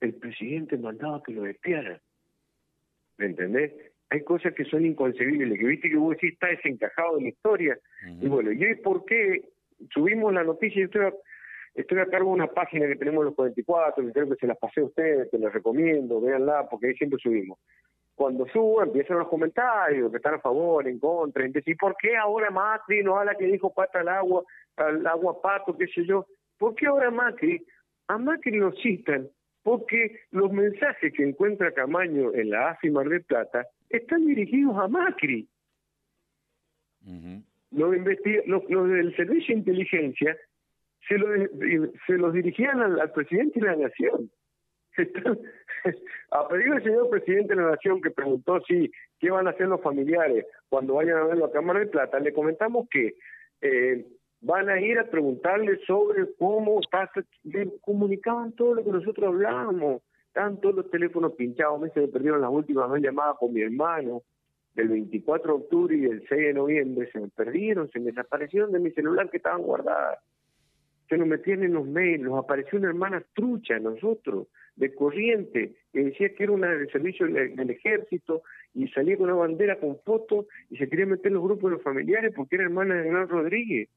el 0.00 0.14
presidente 0.14 0.76
mandaba 0.76 1.22
que 1.22 1.32
lo 1.32 1.46
espiaran. 1.46 2.00
¿Me 3.18 3.26
entendés? 3.26 3.72
Hay 4.10 4.22
cosas 4.22 4.54
que 4.54 4.64
son 4.66 4.84
inconcebibles, 4.86 5.58
que 5.58 5.66
viste 5.66 5.90
que 5.90 5.96
vos 5.96 6.14
decís 6.14 6.34
está 6.34 6.48
desencajado 6.48 7.16
de 7.16 7.22
la 7.22 7.28
historia. 7.28 7.78
Y 8.20 8.28
bueno, 8.28 8.52
¿y 8.52 8.64
hoy 8.64 8.76
por 8.76 9.04
qué 9.04 9.48
subimos 9.92 10.32
la 10.32 10.44
noticia? 10.44 10.84
Estoy 10.84 11.06
a, 11.06 11.14
estoy 11.74 11.98
a 11.98 12.06
cargo 12.06 12.28
de 12.28 12.34
una 12.34 12.46
página 12.46 12.86
que 12.86 12.96
tenemos 12.96 13.24
los 13.24 13.34
44, 13.34 14.06
que 14.06 14.12
creo 14.12 14.28
que 14.28 14.36
se 14.36 14.46
las 14.46 14.58
pasé 14.58 14.80
a 14.82 14.84
ustedes, 14.84 15.30
te 15.30 15.38
las 15.38 15.52
recomiendo, 15.52 16.20
véanla, 16.20 16.68
porque 16.70 16.88
ahí 16.88 16.94
siempre 16.94 17.18
subimos. 17.20 17.58
Cuando 18.14 18.46
subo, 18.46 18.82
empiezan 18.82 19.18
los 19.18 19.28
comentarios, 19.28 20.10
que 20.10 20.16
están 20.18 20.34
a 20.34 20.38
favor, 20.40 20.86
en 20.86 20.98
contra, 20.98 21.46
y 21.46 21.74
¿por 21.74 21.96
qué 21.96 22.16
ahora 22.16 22.50
Macri 22.50 23.02
no 23.02 23.18
habla 23.18 23.34
que 23.34 23.44
dijo 23.44 23.74
pata 23.74 24.00
al 24.00 24.08
agua, 24.08 24.44
al 24.76 25.06
agua 25.06 25.40
pato, 25.42 25.76
qué 25.76 25.86
sé 25.88 26.04
yo? 26.06 26.26
¿Por 26.58 26.74
qué 26.74 26.86
ahora 26.86 27.10
Macri? 27.10 27.64
A 28.08 28.18
Macri 28.18 28.56
lo 28.56 28.72
citan 28.72 29.28
porque 29.62 30.20
los 30.30 30.52
mensajes 30.52 31.12
que 31.12 31.24
encuentra 31.24 31.72
Camaño 31.72 32.32
en 32.34 32.50
la 32.50 32.70
AFI 32.70 32.90
Mar 32.90 33.08
del 33.08 33.24
Plata 33.24 33.66
están 33.90 34.24
dirigidos 34.24 34.76
a 34.78 34.86
Macri. 34.86 35.48
los, 37.72 37.96
los, 38.46 38.88
del 38.88 39.16
Servicio 39.16 39.54
de 39.54 39.58
Inteligencia 39.58 40.36
se, 41.08 41.16
se 42.06 42.12
los 42.12 42.32
dirigían 42.32 42.80
al, 42.80 43.12
presidente 43.12 43.58
de 43.58 43.66
la 43.66 43.76
Nación. 43.76 44.30
a 46.30 46.48
pedido 46.48 46.74
del 46.74 46.84
señor 46.84 47.10
presidente 47.10 47.54
de 47.54 47.60
la 47.60 47.70
Nación 47.72 48.00
que 48.00 48.10
preguntó 48.10 48.60
si 48.62 48.90
qué 49.18 49.30
van 49.30 49.48
a 49.48 49.50
hacer 49.50 49.66
los 49.66 49.82
familiares 49.82 50.46
cuando 50.68 50.94
vayan 50.94 51.18
a 51.18 51.24
verlo 51.24 51.44
a 51.44 51.52
Cámara 51.52 51.80
de 51.80 51.86
Plata, 51.88 52.20
le 52.20 52.32
comentamos 52.32 52.88
que 52.88 53.14
eh, 53.60 54.06
van 54.46 54.70
a 54.70 54.80
ir 54.80 54.96
a 54.96 55.10
preguntarle 55.10 55.76
sobre 55.88 56.24
cómo 56.38 56.80
pasa, 56.88 57.24
comunicaban 57.80 58.52
todo 58.52 58.74
lo 58.74 58.84
que 58.84 58.92
nosotros 58.92 59.26
hablábamos, 59.26 60.02
todos 60.62 60.76
los 60.76 60.90
teléfonos 60.90 61.32
pinchados, 61.32 61.80
me 61.80 61.90
se 61.90 62.06
perdieron 62.06 62.40
las 62.40 62.50
últimas 62.50 62.88
dos 62.88 63.00
llamadas 63.00 63.36
con 63.40 63.52
mi 63.52 63.62
hermano, 63.62 64.22
del 64.74 64.88
24 64.88 65.46
de 65.46 65.62
octubre 65.64 65.96
y 65.96 66.00
del 66.00 66.24
6 66.28 66.40
de 66.40 66.52
noviembre, 66.52 67.10
se 67.10 67.18
me 67.18 67.28
perdieron, 67.28 67.90
se 67.90 67.98
me 67.98 68.06
desaparecieron 68.06 68.70
de 68.70 68.78
mi 68.78 68.92
celular 68.92 69.28
que 69.30 69.38
estaban 69.38 69.62
guardadas, 69.62 70.20
se 71.08 71.16
nos 71.16 71.26
metían 71.26 71.64
en 71.64 71.72
los 71.72 71.86
mails, 71.86 72.22
nos 72.22 72.38
apareció 72.38 72.78
una 72.78 72.88
hermana 72.88 73.24
trucha 73.34 73.80
nosotros, 73.80 74.46
de 74.76 74.94
corriente, 74.94 75.74
que 75.92 76.04
decía 76.04 76.34
que 76.34 76.44
era 76.44 76.52
una 76.52 76.68
del 76.68 76.90
servicio 76.92 77.26
del, 77.26 77.70
ejército 77.70 78.42
y 78.74 78.86
salía 78.88 79.16
con 79.16 79.24
una 79.24 79.34
bandera 79.34 79.80
con 79.80 79.98
fotos 80.04 80.46
y 80.70 80.76
se 80.76 80.88
quería 80.88 81.06
meter 81.06 81.28
en 81.28 81.34
los 81.34 81.42
grupos 81.42 81.70
de 81.70 81.76
los 81.76 81.82
familiares 81.82 82.32
porque 82.36 82.56
era 82.56 82.64
hermana 82.64 82.94
de 82.94 83.08
Hernán 83.08 83.28
Rodríguez. 83.28 83.88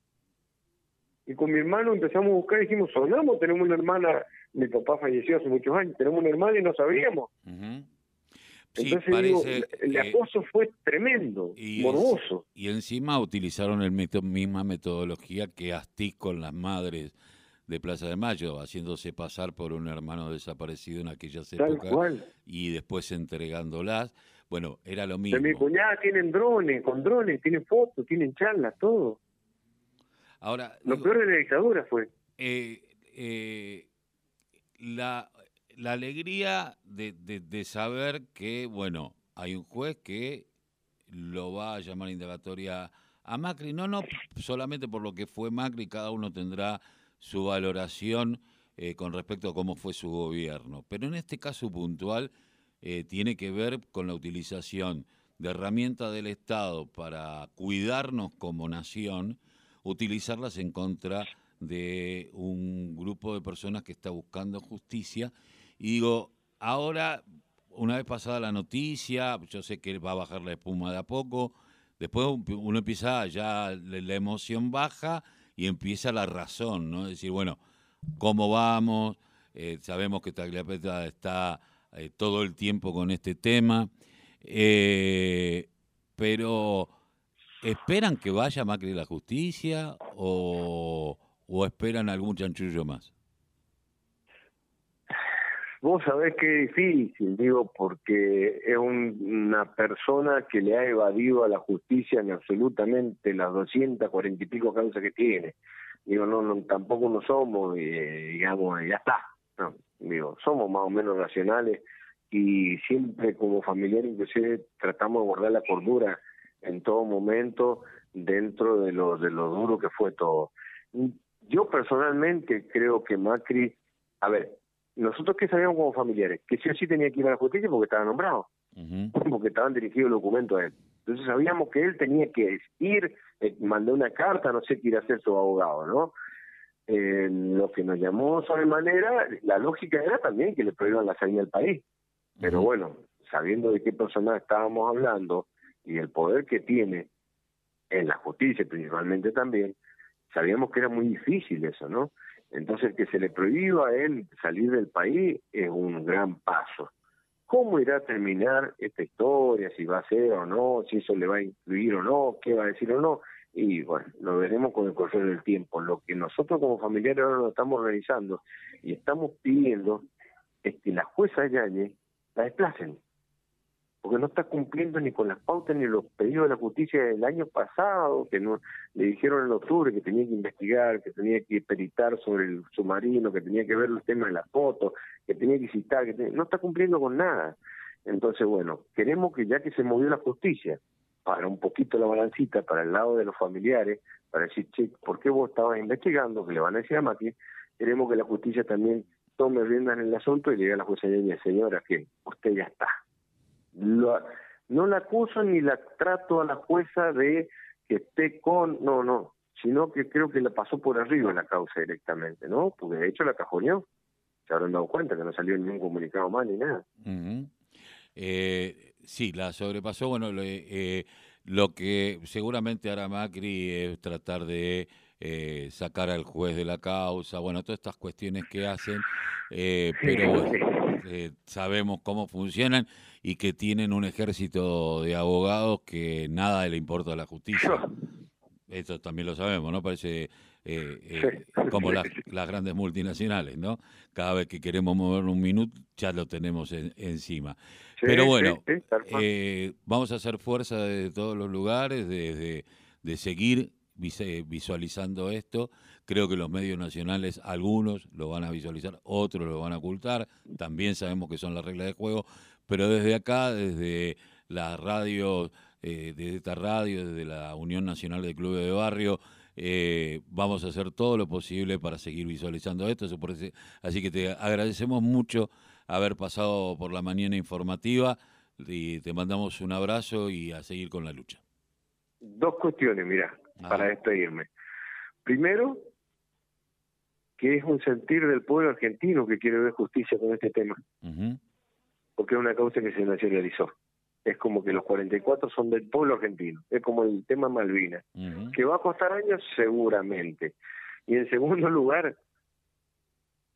Y 1.29 1.35
con 1.35 1.51
mi 1.51 1.59
hermano 1.59 1.93
empezamos 1.93 2.31
a 2.31 2.33
buscar 2.33 2.57
y 2.57 2.61
dijimos, 2.63 2.89
sonamos, 2.91 3.39
tenemos 3.39 3.61
una 3.61 3.75
hermana, 3.75 4.25
mi 4.53 4.67
papá 4.67 4.97
falleció 4.97 5.37
hace 5.37 5.47
muchos 5.47 5.77
años, 5.77 5.95
tenemos 5.95 6.21
una 6.21 6.29
hermana 6.29 6.57
y 6.57 6.63
no 6.63 6.73
sabíamos. 6.73 7.29
Entonces 8.75 9.21
digo, 9.21 9.43
el 9.79 9.97
acoso 9.97 10.41
fue 10.51 10.71
tremendo, 10.83 11.53
morboso. 11.83 12.47
y 12.55 12.69
encima 12.69 13.19
utilizaron 13.19 13.83
el 13.83 13.91
misma 13.91 14.63
metodología 14.63 15.45
que 15.45 15.71
Asti 15.71 16.13
con 16.13 16.41
las 16.41 16.51
madres 16.51 17.15
de 17.67 17.79
Plaza 17.79 18.07
de 18.07 18.15
Mayo, 18.15 18.59
haciéndose 18.59 19.13
pasar 19.13 19.53
por 19.53 19.71
un 19.71 19.87
hermano 19.87 20.31
desaparecido 20.31 20.99
en 21.01 21.09
aquellas 21.09 21.53
épocas 21.53 22.15
y 22.47 22.71
después 22.71 23.11
entregándolas. 23.11 24.15
Bueno, 24.49 24.79
era 24.83 25.05
lo 25.05 25.19
mismo. 25.19 25.39
mi 25.39 25.53
cuñada 25.53 25.95
tienen 26.01 26.31
drones, 26.31 26.81
con 26.81 27.03
drones, 27.03 27.39
tienen 27.39 27.63
fotos, 27.65 28.03
tienen 28.07 28.33
charlas, 28.33 28.73
todo. 28.79 29.19
Ahora, 30.39 30.77
lo 30.83 31.01
peor 31.01 31.19
de 31.19 31.25
la 31.25 31.37
dictadura 31.37 31.85
fue. 31.85 32.09
Eh, 32.37 32.81
eh, 33.13 33.87
la, 34.79 35.31
la 35.75 35.93
alegría 35.93 36.77
de, 36.83 37.13
de, 37.13 37.65
saber 37.65 38.27
que, 38.33 38.65
bueno, 38.65 39.15
hay 39.35 39.55
un 39.55 39.63
juez 39.63 39.97
que 39.97 40.47
lo 41.07 41.53
va 41.53 41.75
a 41.75 41.79
llamar 41.79 42.09
indagatoria 42.09 42.91
a 43.23 43.37
Macri, 43.37 43.73
no, 43.73 43.87
no 43.87 44.01
solamente 44.37 44.87
por 44.87 45.01
lo 45.01 45.13
que 45.13 45.27
fue 45.27 45.51
Macri, 45.51 45.87
cada 45.87 46.11
uno 46.11 46.31
tendrá 46.31 46.81
su 47.19 47.45
valoración 47.45 48.41
eh, 48.77 48.95
con 48.95 49.11
respecto 49.11 49.49
a 49.49 49.53
cómo 49.53 49.75
fue 49.75 49.93
su 49.93 50.09
gobierno. 50.09 50.85
Pero 50.87 51.07
en 51.07 51.15
este 51.15 51.37
caso 51.37 51.69
puntual 51.71 52.31
eh, 52.81 53.03
tiene 53.03 53.35
que 53.35 53.51
ver 53.51 53.81
con 53.91 54.07
la 54.07 54.13
utilización 54.13 55.05
de 55.37 55.49
herramientas 55.49 56.13
del 56.13 56.27
Estado 56.27 56.85
para 56.85 57.49
cuidarnos 57.55 58.31
como 58.37 58.69
nación, 58.69 59.39
utilizarlas 59.83 60.57
en 60.57 60.71
contra 60.71 61.25
de 61.59 62.29
un 62.33 62.95
grupo 62.95 63.33
de 63.33 63.41
personas 63.41 63.83
que 63.83 63.91
está 63.91 64.09
buscando 64.09 64.59
justicia. 64.59 65.33
Y 65.77 65.91
digo, 65.93 66.31
ahora, 66.59 67.23
una 67.71 67.97
vez 67.97 68.05
pasada 68.05 68.39
la 68.39 68.51
noticia, 68.51 69.39
yo 69.49 69.61
sé 69.61 69.79
que 69.79 69.97
va 69.99 70.11
a 70.11 70.15
bajar 70.15 70.41
la 70.41 70.53
espuma 70.53 70.91
de 70.91 70.97
a 70.97 71.03
poco, 71.03 71.53
después 71.99 72.27
uno 72.47 72.79
empieza, 72.79 73.25
ya 73.27 73.71
la 73.71 74.15
emoción 74.15 74.71
baja 74.71 75.23
y 75.55 75.67
empieza 75.67 76.11
la 76.11 76.25
razón, 76.25 76.89
¿no? 76.89 77.03
Es 77.03 77.11
decir, 77.11 77.31
bueno, 77.31 77.59
¿cómo 78.17 78.49
vamos? 78.49 79.17
Eh, 79.53 79.79
sabemos 79.81 80.21
que 80.21 80.31
Tagliapeta 80.31 81.05
está 81.05 81.59
eh, 81.91 82.09
todo 82.15 82.43
el 82.43 82.55
tiempo 82.55 82.93
con 82.93 83.11
este 83.11 83.35
tema, 83.35 83.89
eh, 84.41 85.69
pero 86.15 86.89
¿esperan 87.63 88.17
que 88.17 88.31
vaya 88.31 88.65
Macri 88.65 88.91
a 88.91 88.95
la 88.95 89.05
justicia 89.05 89.97
o, 90.15 91.17
o 91.47 91.65
esperan 91.65 92.09
algún 92.09 92.35
chanchullo 92.35 92.85
más? 92.85 93.13
Vos 95.81 96.03
sabés 96.03 96.35
es 96.41 96.75
difícil, 96.75 97.37
digo, 97.37 97.71
porque 97.73 98.59
es 98.65 98.77
una 98.77 99.63
persona 99.75 100.45
que 100.51 100.59
le 100.59 100.77
ha 100.77 100.85
evadido 100.85 101.45
a 101.45 101.47
la 101.47 101.59
justicia 101.59 102.19
en 102.19 102.31
absolutamente 102.31 103.33
las 103.33 103.53
240 103.53 104.43
y 104.43 104.47
pico 104.47 104.73
causas 104.73 105.01
que 105.01 105.11
tiene. 105.11 105.55
Digo, 106.03 106.25
no, 106.25 106.41
no 106.41 106.61
tampoco 106.63 107.07
no 107.07 107.21
somos, 107.21 107.77
eh, 107.77 108.29
digamos, 108.33 108.81
ya 108.89 108.97
está. 108.97 109.19
Digo, 109.99 110.37
somos 110.43 110.69
más 110.69 110.81
o 110.81 110.89
menos 110.89 111.17
racionales 111.17 111.81
y 112.29 112.77
siempre 112.79 113.35
como 113.35 113.61
familiar 113.61 114.05
inclusive 114.05 114.65
tratamos 114.79 115.21
de 115.21 115.27
guardar 115.27 115.51
la 115.53 115.61
cordura 115.61 116.19
en 116.61 116.81
todo 116.81 117.03
momento 117.05 117.81
dentro 118.13 118.81
de 118.81 118.91
lo, 118.91 119.17
de 119.17 119.29
lo 119.29 119.49
duro 119.49 119.77
que 119.77 119.89
fue 119.89 120.11
todo. 120.11 120.51
Yo 121.47 121.69
personalmente 121.69 122.67
creo 122.67 123.03
que 123.03 123.17
Macri, 123.17 123.75
a 124.21 124.29
ver, 124.29 124.57
nosotros 124.95 125.37
que 125.37 125.47
sabíamos 125.47 125.77
como 125.77 125.93
familiares, 125.93 126.41
que 126.47 126.57
sí 126.57 126.69
o 126.69 126.73
sí 126.73 126.87
tenía 126.87 127.09
que 127.09 127.21
ir 127.21 127.27
a 127.27 127.31
la 127.31 127.37
justicia 127.37 127.69
porque 127.69 127.85
estaba 127.85 128.05
nombrado, 128.05 128.47
porque 129.31 129.47
estaban 129.47 129.73
dirigidos 129.73 130.11
los 130.11 130.21
documentos 130.21 130.59
a 130.59 130.65
él. 130.65 130.73
Entonces 130.99 131.25
sabíamos 131.25 131.69
que 131.69 131.81
él 131.81 131.97
tenía 131.97 132.31
que 132.31 132.59
ir, 132.79 133.15
eh, 133.39 133.55
mandó 133.59 133.93
una 133.93 134.11
carta, 134.11 134.51
no 134.51 134.61
sé 134.61 134.79
qué 134.79 134.89
ir 134.89 134.95
a 134.95 134.99
hacer 134.99 135.21
su 135.21 135.35
abogado, 135.35 135.87
¿no? 135.87 136.13
Eh, 136.85 137.29
lo 137.31 137.71
que 137.71 137.83
nos 137.83 137.97
llamó 137.99 138.43
manera, 138.65 139.27
la 139.43 139.57
lógica 139.57 140.01
era 140.03 140.17
también 140.17 140.55
que 140.55 140.63
le 140.63 140.73
prohíban 140.73 141.05
la 141.05 141.15
salida 141.15 141.41
del 141.41 141.49
país. 141.49 141.83
Pero 142.39 142.61
bueno, 142.61 142.97
sabiendo 143.29 143.71
de 143.71 143.81
qué 143.81 143.93
persona 143.93 144.37
estábamos 144.37 144.89
hablando 144.89 145.47
y 145.85 145.97
el 145.97 146.09
poder 146.09 146.45
que 146.45 146.59
tiene 146.59 147.07
en 147.89 148.07
la 148.07 148.15
justicia 148.17 148.65
principalmente 148.65 149.31
también, 149.31 149.75
sabíamos 150.33 150.71
que 150.71 150.79
era 150.79 150.89
muy 150.89 151.07
difícil 151.07 151.65
eso, 151.65 151.89
¿no? 151.89 152.11
Entonces, 152.51 152.95
que 152.95 153.05
se 153.07 153.19
le 153.19 153.29
prohíba 153.29 153.89
a 153.89 153.95
él 153.95 154.25
salir 154.41 154.71
del 154.71 154.87
país 154.87 155.39
es 155.51 155.69
un 155.69 156.05
gran 156.05 156.39
paso. 156.39 156.91
¿Cómo 157.45 157.79
irá 157.79 157.97
a 157.97 158.05
terminar 158.05 158.73
esta 158.77 159.03
historia? 159.03 159.71
Si 159.75 159.85
va 159.85 159.99
a 159.99 160.07
ser 160.07 160.31
o 160.33 160.45
no, 160.45 160.83
si 160.89 160.97
eso 160.97 161.15
le 161.15 161.27
va 161.27 161.37
a 161.37 161.41
incluir 161.41 161.95
o 161.95 162.03
no, 162.03 162.37
qué 162.41 162.53
va 162.53 162.63
a 162.63 162.67
decir 162.67 162.91
o 162.91 163.01
no. 163.01 163.21
Y 163.53 163.81
bueno, 163.81 164.05
lo 164.21 164.37
veremos 164.37 164.73
con 164.73 164.87
el 164.87 164.93
correr 164.93 165.25
del 165.25 165.43
tiempo. 165.43 165.81
Lo 165.81 166.01
que 166.05 166.15
nosotros 166.15 166.59
como 166.59 166.79
familiares 166.79 167.23
ahora 167.23 167.37
nos 167.37 167.49
estamos 167.49 167.83
realizando 167.83 168.43
y 168.83 168.93
estamos 168.93 169.31
pidiendo 169.41 170.03
es 170.63 170.75
que 170.81 170.91
la 170.91 171.03
jueza 171.03 171.47
Yañez 171.47 171.93
la 172.35 172.43
desplacen 172.43 172.99
porque 174.09 174.21
no 174.21 174.25
está 174.25 174.45
cumpliendo 174.45 174.99
ni 174.99 175.11
con 175.11 175.27
las 175.27 175.37
pautas 175.37 175.75
ni 175.75 175.85
los 175.85 176.03
pedidos 176.17 176.45
de 176.45 176.49
la 176.49 176.55
justicia 176.55 177.03
del 177.03 177.23
año 177.23 177.45
pasado, 177.45 178.27
que 178.27 178.39
no 178.39 178.59
le 178.95 179.03
dijeron 179.03 179.45
en 179.45 179.51
octubre 179.51 179.93
que 179.93 180.01
tenía 180.01 180.25
que 180.25 180.33
investigar, 180.33 181.03
que 181.03 181.11
tenía 181.11 181.39
que 181.41 181.61
peritar 181.61 182.17
sobre 182.21 182.45
el 182.45 182.63
submarino, 182.71 183.31
que 183.31 183.41
tenía 183.41 183.67
que 183.67 183.75
ver 183.75 183.91
el 183.91 184.01
tema 184.01 184.25
de 184.25 184.33
las 184.33 184.49
fotos, 184.49 184.93
que 185.27 185.35
tenía 185.35 185.59
que 185.59 185.67
citar, 185.67 186.05
que 186.05 186.31
no 186.31 186.41
está 186.41 186.57
cumpliendo 186.57 186.99
con 186.99 187.17
nada. 187.17 187.55
Entonces, 188.03 188.47
bueno, 188.47 188.79
queremos 188.95 189.31
que 189.31 189.45
ya 189.45 189.61
que 189.61 189.69
se 189.69 189.83
movió 189.83 190.09
la 190.09 190.17
justicia, 190.17 190.79
para 191.21 191.45
un 191.45 191.59
poquito 191.59 191.99
la 191.99 192.07
balancita 192.07 192.63
para 192.63 192.81
el 192.81 192.91
lado 192.91 193.15
de 193.15 193.25
los 193.25 193.37
familiares, 193.37 193.99
para 194.31 194.45
decir, 194.45 194.71
che, 194.71 194.89
¿por 195.05 195.19
qué 195.19 195.29
vos 195.29 195.51
estabas 195.51 195.77
investigando? 195.77 196.47
Que 196.47 196.55
le 196.55 196.61
van 196.61 196.73
a 196.73 196.79
decir 196.79 196.97
a 196.97 197.03
Mati, 197.03 197.31
queremos 197.77 198.09
que 198.09 198.15
la 198.15 198.23
justicia 198.23 198.63
también 198.63 199.05
tome 199.35 199.63
riendas 199.63 199.99
en 199.99 200.05
el 200.05 200.15
asunto 200.15 200.51
y 200.51 200.57
le 200.57 200.63
diga 200.63 200.73
a 200.73 200.77
la 200.79 200.83
jueza 200.85 201.07
señora, 201.43 201.83
que 201.87 202.07
usted 202.25 202.55
ya 202.55 202.63
está, 202.63 202.87
no 203.73 204.87
la 204.87 204.97
acuso 204.97 205.43
ni 205.43 205.61
la 205.61 205.79
trato 205.97 206.41
a 206.41 206.45
la 206.45 206.55
jueza 206.55 207.11
de 207.13 207.49
que 207.87 207.95
esté 207.95 208.39
con, 208.39 208.83
no, 208.83 209.03
no, 209.03 209.33
sino 209.61 209.91
que 209.91 210.07
creo 210.07 210.29
que 210.29 210.41
la 210.41 210.51
pasó 210.51 210.77
por 210.77 210.99
arriba 210.99 211.33
la 211.33 211.45
causa 211.45 211.79
directamente, 211.81 212.47
¿no? 212.47 212.73
Porque 212.77 212.97
de 212.97 213.07
hecho 213.09 213.23
la 213.23 213.33
cajoneó. 213.33 213.85
Se 214.47 214.53
habrán 214.53 214.71
dado 214.71 214.87
cuenta 214.87 215.15
que 215.15 215.23
no 215.23 215.31
salió 215.33 215.55
ningún 215.57 215.79
comunicado 215.79 216.29
mal 216.29 216.47
ni 216.47 216.57
nada. 216.57 216.83
eh, 218.15 218.93
sí, 219.03 219.31
la 219.31 219.53
sobrepasó. 219.53 220.09
Bueno, 220.09 220.29
eh, 220.41 221.05
lo 221.45 221.73
que 221.73 222.19
seguramente 222.23 222.89
hará 222.89 223.07
Macri 223.07 223.71
es 223.71 224.01
tratar 224.01 224.45
de 224.45 224.87
eh, 225.19 225.67
sacar 225.71 226.09
al 226.09 226.23
juez 226.23 226.55
de 226.55 226.65
la 226.65 226.77
causa, 226.77 227.39
bueno, 227.39 227.61
todas 227.61 227.79
estas 227.79 227.97
cuestiones 227.97 228.45
que 228.49 228.65
hacen, 228.65 229.01
eh, 229.51 229.91
pero 230.01 230.45
eh, 231.05 231.31
sabemos 231.45 231.99
cómo 232.03 232.27
funcionan 232.27 232.87
y 233.21 233.35
que 233.35 233.53
tienen 233.53 233.93
un 233.93 234.05
ejército 234.05 235.01
de 235.01 235.15
abogados 235.15 235.81
que 235.85 236.27
nada 236.29 236.67
le 236.67 236.77
importa 236.77 237.13
a 237.13 237.15
la 237.15 237.25
justicia. 237.25 237.71
Eso 238.67 238.99
también 238.99 239.25
lo 239.25 239.35
sabemos, 239.35 239.71
¿no? 239.71 239.81
Parece 239.81 240.29
eh, 240.65 240.99
eh, 241.03 241.45
como 241.71 241.91
las, 241.91 242.05
grandes 242.25 242.75
multinacionales, 242.75 243.57
¿no? 243.57 243.79
Cada 244.13 244.33
vez 244.33 244.47
que 244.47 244.59
queremos 244.59 244.95
mover 244.95 245.23
un 245.23 245.41
minuto 245.41 245.81
ya 245.97 246.11
lo 246.11 246.27
tenemos 246.27 246.71
encima. 246.71 247.57
Pero 248.01 248.25
bueno, 248.25 248.63
eh, 249.19 249.73
vamos 249.85 250.11
a 250.11 250.15
hacer 250.15 250.37
fuerza 250.37 250.77
de 250.77 251.11
todos 251.11 251.35
los 251.35 251.49
lugares, 251.49 252.07
de, 252.07 252.63
de 253.01 253.17
seguir 253.17 253.71
visualizando 253.99 255.29
esto. 255.29 255.69
Creo 256.05 256.27
que 256.27 256.37
los 256.37 256.49
medios 256.49 256.77
nacionales, 256.77 257.39
algunos 257.43 258.07
lo 258.13 258.29
van 258.29 258.43
a 258.43 258.51
visualizar, 258.51 258.99
otros 259.03 259.47
lo 259.47 259.59
van 259.59 259.73
a 259.73 259.77
ocultar. 259.77 260.27
También 260.57 260.95
sabemos 260.95 261.29
que 261.29 261.37
son 261.37 261.53
las 261.53 261.65
reglas 261.65 261.87
de 261.87 261.93
juego, 261.93 262.25
pero 262.65 262.87
desde 262.89 263.13
acá, 263.13 263.51
desde 263.51 264.17
la 264.47 264.77
radio, 264.77 265.51
eh, 265.81 266.13
desde 266.15 266.37
esta 266.37 266.55
radio, 266.55 267.05
desde 267.05 267.25
la 267.25 267.53
Unión 267.55 267.85
Nacional 267.85 268.21
de 268.21 268.33
Clubes 268.33 268.65
de 268.65 268.71
Barrio, 268.71 269.19
eh, 269.55 270.21
vamos 270.27 270.63
a 270.63 270.69
hacer 270.69 270.91
todo 270.91 271.17
lo 271.17 271.27
posible 271.27 271.79
para 271.79 271.97
seguir 271.97 272.25
visualizando 272.25 272.87
esto. 272.87 273.05
Así 273.81 274.01
que 274.01 274.09
te 274.09 274.31
agradecemos 274.31 275.01
mucho 275.01 275.49
haber 275.85 276.15
pasado 276.15 276.77
por 276.77 276.93
la 276.93 277.01
mañana 277.01 277.35
informativa 277.35 278.17
y 278.57 278.99
te 279.01 279.13
mandamos 279.13 279.61
un 279.61 279.71
abrazo 279.71 280.29
y 280.29 280.51
a 280.51 280.63
seguir 280.63 280.89
con 280.89 281.03
la 281.03 281.11
lucha. 281.11 281.41
Dos 282.19 282.55
cuestiones, 282.61 283.05
mira, 283.05 283.38
para 283.61 283.85
despedirme. 283.85 284.47
Primero, 285.23 285.77
que 287.37 287.55
es 287.55 287.63
un 287.63 287.79
sentir 287.81 288.27
del 288.27 288.43
pueblo 288.43 288.71
argentino 288.71 289.25
que 289.25 289.39
quiere 289.39 289.59
ver 289.59 289.71
justicia 289.71 290.17
con 290.19 290.33
este 290.33 290.49
tema, 290.49 290.75
porque 292.15 292.35
es 292.35 292.39
una 292.39 292.55
causa 292.55 292.81
que 292.81 292.93
se 292.93 293.05
nacionalizó. 293.05 293.71
Es 294.25 294.37
como 294.37 294.63
que 294.63 294.73
los 294.73 294.83
44 294.83 295.49
son 295.49 295.69
del 295.69 295.89
pueblo 295.89 296.15
argentino, 296.15 296.61
es 296.69 296.81
como 296.81 297.03
el 297.03 297.25
tema 297.25 297.47
Malvinas, 297.47 298.03
que 298.53 298.65
va 298.65 298.75
a 298.75 298.79
costar 298.79 299.13
años 299.13 299.41
seguramente. 299.55 300.53
Y 301.07 301.15
en 301.15 301.29
segundo 301.29 301.69
lugar, 301.69 302.17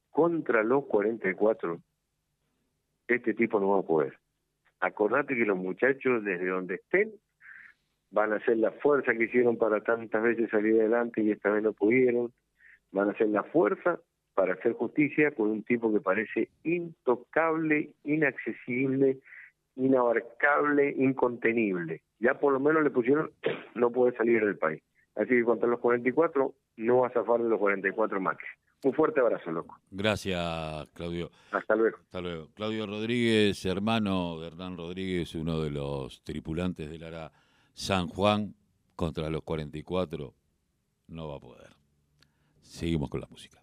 contra 0.10 0.64
los 0.64 0.86
44, 0.86 1.80
este 3.08 3.34
tipo 3.34 3.60
no 3.60 3.70
va 3.70 3.80
a 3.80 3.84
poder. 3.84 4.18
Acordate 4.80 5.36
que 5.36 5.46
los 5.46 5.58
muchachos, 5.58 6.24
desde 6.24 6.48
donde 6.48 6.76
estén, 6.76 7.14
van 8.14 8.32
a 8.32 8.36
hacer 8.36 8.58
la 8.58 8.72
fuerza 8.72 9.14
que 9.14 9.24
hicieron 9.26 9.58
para 9.58 9.82
tantas 9.82 10.22
veces 10.22 10.50
salir 10.52 10.80
adelante 10.80 11.22
y 11.22 11.32
esta 11.32 11.50
vez 11.50 11.64
no 11.64 11.74
pudieron 11.74 12.32
van 12.92 13.10
a 13.10 13.12
hacer 13.12 13.28
la 13.28 13.44
fuerza 13.44 14.00
para 14.36 14.54
hacer 14.54 14.74
justicia 14.74 15.32
con 15.32 15.50
un 15.50 15.64
tipo 15.64 15.92
que 15.92 16.00
parece 16.00 16.50
intocable, 16.64 17.92
inaccesible, 18.04 19.20
inabarcable, 19.76 20.94
incontenible. 20.98 22.02
Ya 22.20 22.40
por 22.40 22.54
lo 22.54 22.60
menos 22.60 22.84
le 22.84 22.92
pusieron, 22.92 23.32
no 23.76 23.92
puede 23.92 24.16
salir 24.16 24.46
del 24.46 24.58
país. 24.58 24.82
Así 25.16 25.30
que 25.30 25.44
contra 25.44 25.68
los 25.68 25.80
44 25.80 26.54
no 26.78 26.98
va 27.00 27.08
a 27.08 27.12
zafar 27.12 27.42
de 27.42 27.50
los 27.50 27.60
44 27.60 28.22
más. 28.22 28.38
Un 28.84 28.94
fuerte 28.94 29.22
abrazo, 29.22 29.52
loco. 29.52 29.80
Gracias, 29.90 30.88
Claudio. 30.94 31.32
Hasta 31.52 31.76
luego. 31.76 31.98
Hasta 31.98 32.22
luego. 32.22 32.50
Claudio 32.54 32.86
Rodríguez, 32.86 33.66
hermano 33.66 34.40
de 34.40 34.48
Hernán 34.48 34.78
Rodríguez, 34.78 35.34
uno 35.36 35.62
de 35.62 35.72
los 35.72 36.22
tripulantes 36.24 36.90
del 36.90 37.04
ARA 37.04 37.32
San 37.74 38.08
Juan, 38.08 38.56
contra 38.96 39.30
los 39.30 39.44
44, 39.44 40.34
no 41.08 41.28
va 41.28 41.36
a 41.38 41.40
poder. 41.40 41.76
Seguimos 42.62 43.10
con 43.10 43.22
la 43.22 43.28
música. 43.28 43.63